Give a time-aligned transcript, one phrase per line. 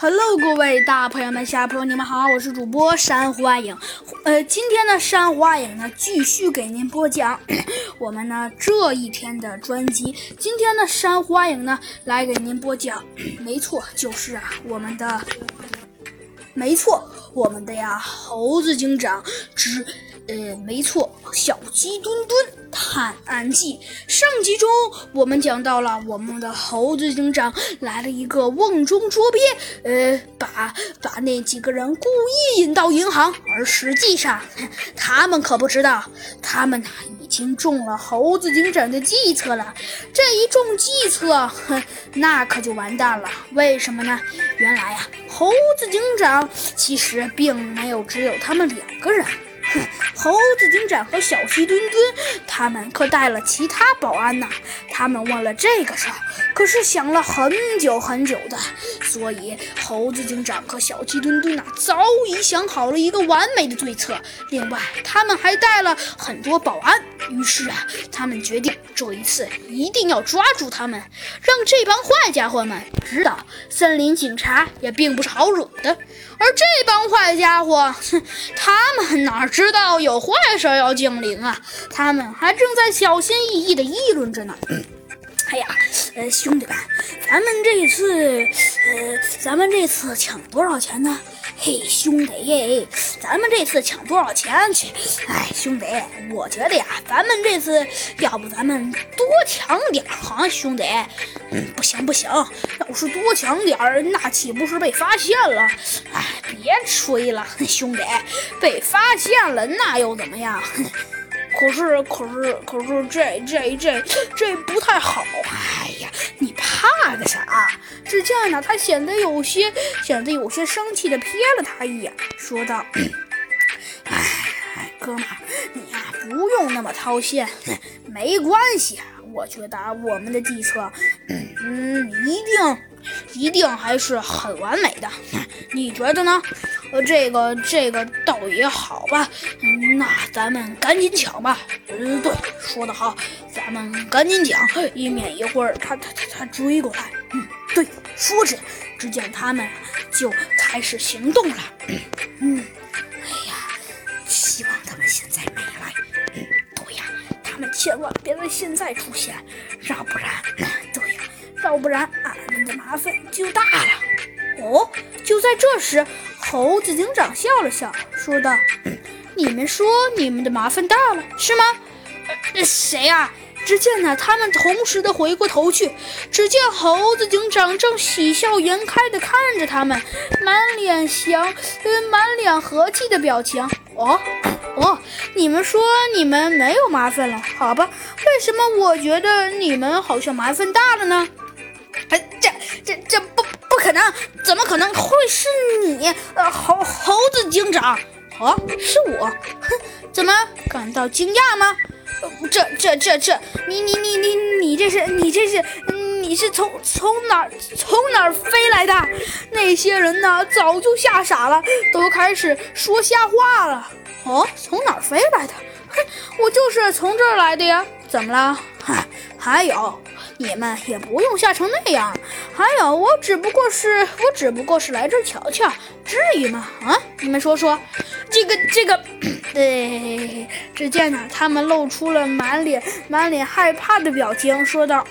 [0.00, 3.76] Hello，各位大朋友们、小朋友，你们好，我是主播山花影。
[4.22, 7.40] 呃，今天呢，山花影呢继续给您播讲
[7.98, 10.14] 我们呢这一天的专辑。
[10.38, 13.04] 今天呢，山花影呢来给您播讲，
[13.42, 15.20] 没错，就是啊，我们的，
[16.54, 17.02] 没错，
[17.34, 19.20] 我们的呀，猴子警长
[19.56, 19.84] 之。
[20.28, 21.10] 呃，没错，
[21.48, 22.38] 小鸡墩墩
[22.70, 23.80] 探案记。
[24.06, 24.68] 上集中
[25.14, 29.40] 我们讲到了我们的猴子警长来了一个瓮中捉鳖，
[29.82, 34.38] 呃，把把那几个人故意引到银行，而实际上
[34.94, 36.04] 他们可不知道，
[36.42, 39.72] 他们呢已经中了猴子警长的计策了。
[40.12, 43.30] 这一中计策，哼，那可就完蛋了。
[43.54, 44.20] 为什么呢？
[44.58, 49.24] 原来呀，猴子警长其实并没有只有他们两个人。
[49.72, 49.86] 哼，
[50.16, 51.92] 猴子警长和小鸡墩墩，
[52.46, 54.48] 他们可带了其他保安呢。
[54.90, 56.14] 他们忘了这个事儿，
[56.54, 58.58] 可是想了很久很久的。
[59.10, 64.20] 所以，猴子警长和小鸡墩墩呐，早已想好了一个完美的对策。
[64.50, 67.02] 另外，他们还带了很多保安。
[67.30, 71.00] 于是啊，他们决定这一次一定要抓住他们，
[71.42, 73.38] 让这帮坏家伙们知道
[73.70, 75.96] 森林警察也并不是好惹的。
[76.38, 78.22] 而这帮坏家伙，哼，
[78.56, 81.58] 他们哪知道有坏事要降临啊？
[81.90, 84.54] 他们还正在小心翼翼地议论着呢。
[85.50, 85.66] 哎呀，
[86.18, 86.74] 呃，兄弟们，
[87.30, 91.16] 咱们这次，呃，咱们这次抢多少钱呢？
[91.56, 92.88] 嘿，兄弟，
[93.20, 94.88] 咱们这次抢多少钱去？
[95.28, 95.86] 哎，兄弟，
[96.32, 97.86] 我觉得呀，咱们这次
[98.18, 100.82] 要不咱们多抢点儿哈，兄弟。
[101.52, 102.28] 嗯，不行不行，
[102.80, 105.62] 要是多抢点儿，那岂不是被发现了？
[106.12, 108.02] 哎，别吹了， 兄弟，
[108.60, 110.60] 被发现了那又怎么样？
[110.74, 110.84] 哼
[111.58, 114.02] 可是，可是，可是，这、这、这、
[114.36, 115.24] 这不太好。
[115.44, 117.68] 哎呀，你怕个啥？
[118.04, 119.72] 只见呢，他显得有些，
[120.04, 121.24] 显得有些生气的瞥
[121.58, 122.84] 了他一眼，说道
[124.04, 125.24] ：“哎，哥们，
[125.72, 127.44] 你呀，不用那么操心，
[128.06, 129.00] 没关系。
[129.32, 130.90] 我觉得我们的计策，
[131.28, 132.78] 嗯，一定，
[133.34, 135.08] 一定还是很完美的。
[135.72, 136.40] 你觉得呢？”
[136.90, 139.28] 呃，这个这个倒也好吧，
[139.62, 141.58] 嗯那咱们赶紧抢吧。
[141.88, 143.16] 嗯，对，说得好，
[143.52, 147.10] 咱们赶紧抢，以免一会儿他他他他追过来。
[147.32, 148.56] 嗯，对，说着，
[148.98, 149.68] 只见他们
[150.10, 151.56] 就开始行动了。
[152.40, 152.64] 嗯，
[153.22, 153.54] 哎呀，
[154.26, 155.92] 希望他们现在没来。
[156.34, 157.04] 嗯，对呀，
[157.44, 159.34] 他们千万别在现在出现，
[159.90, 160.30] 要不然，
[160.94, 161.20] 对呀，
[161.64, 164.64] 要不然俺们的麻烦就大了。
[164.64, 164.90] 哦，
[165.22, 166.06] 就在这时。
[166.50, 168.50] 猴子警长笑了笑，说道
[169.36, 169.86] ：“你们说
[170.16, 171.64] 你们的麻烦大了，是吗？
[172.64, 173.30] 谁啊？”
[173.66, 175.90] 只见呢，他们同时的回过头去，
[176.30, 180.00] 只见猴子警长正喜笑颜开的看着他们，
[180.42, 183.62] 满脸祥，呃，满脸和气的表情。
[183.94, 184.18] 哦，
[184.76, 184.98] 哦，
[185.34, 185.82] 你们说
[186.14, 187.90] 你们没有麻烦了，好吧？
[188.24, 191.28] 为什么我觉得你们好像麻烦大了呢？
[192.08, 192.48] 哎，这、
[192.82, 193.20] 这、这。
[193.88, 194.12] 可能？
[194.44, 195.48] 怎么可能会是
[195.86, 196.14] 你？
[196.34, 197.98] 呃，猴猴子警长？
[198.38, 199.24] 哦，是我。
[199.24, 199.80] 哼，
[200.12, 200.30] 怎么
[200.68, 201.74] 感到惊讶吗？
[202.50, 205.06] 这、这、这、这，你、你、你、你、你这是？
[205.06, 205.64] 你这是？
[206.20, 208.92] 你是从从哪儿从哪儿飞来的？
[209.52, 210.44] 那些人呢？
[210.54, 213.90] 早就吓傻了，都开始说瞎话了。
[214.24, 215.54] 哦，从哪儿飞来的？
[215.88, 216.04] 哼，
[216.38, 217.82] 我就是从这儿来的呀。
[218.06, 218.60] 怎么了？
[218.84, 219.06] 嗨，
[219.38, 219.98] 还有。
[220.38, 222.16] 你们也不用吓成那样。
[222.54, 225.70] 还有，我只不过是，我只不过是来这儿瞧瞧，
[226.04, 226.68] 至于吗？
[226.82, 227.78] 啊，你们说说，
[228.30, 229.04] 这个，这个，
[229.52, 235.04] 对，只见呢，他们露出了满脸满脸害怕的表情，说道：“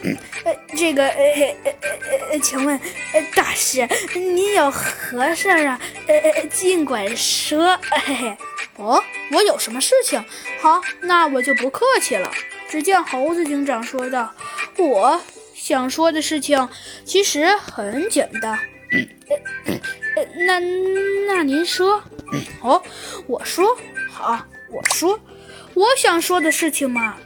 [0.45, 1.15] 呃，这个，呃，
[1.63, 2.79] 呃，呃，呃，请问，
[3.13, 5.79] 呃，大师，你有何事啊？
[6.07, 7.77] 呃，呃，尽管说。
[8.05, 8.37] 嘿嘿，
[8.77, 10.23] 哦，我有什么事情？
[10.61, 12.31] 好，那我就不客气了。”
[12.69, 14.29] 只见猴子警长说道。
[14.77, 15.21] 我
[15.55, 16.69] 想说的事情
[17.03, 18.59] 其实很简单，
[20.47, 20.59] 那
[21.27, 22.01] 那您说？
[22.61, 22.81] 哦，
[23.27, 23.77] 我说。
[24.11, 25.19] 好，我说。
[25.73, 27.17] 我想说的事情嘛，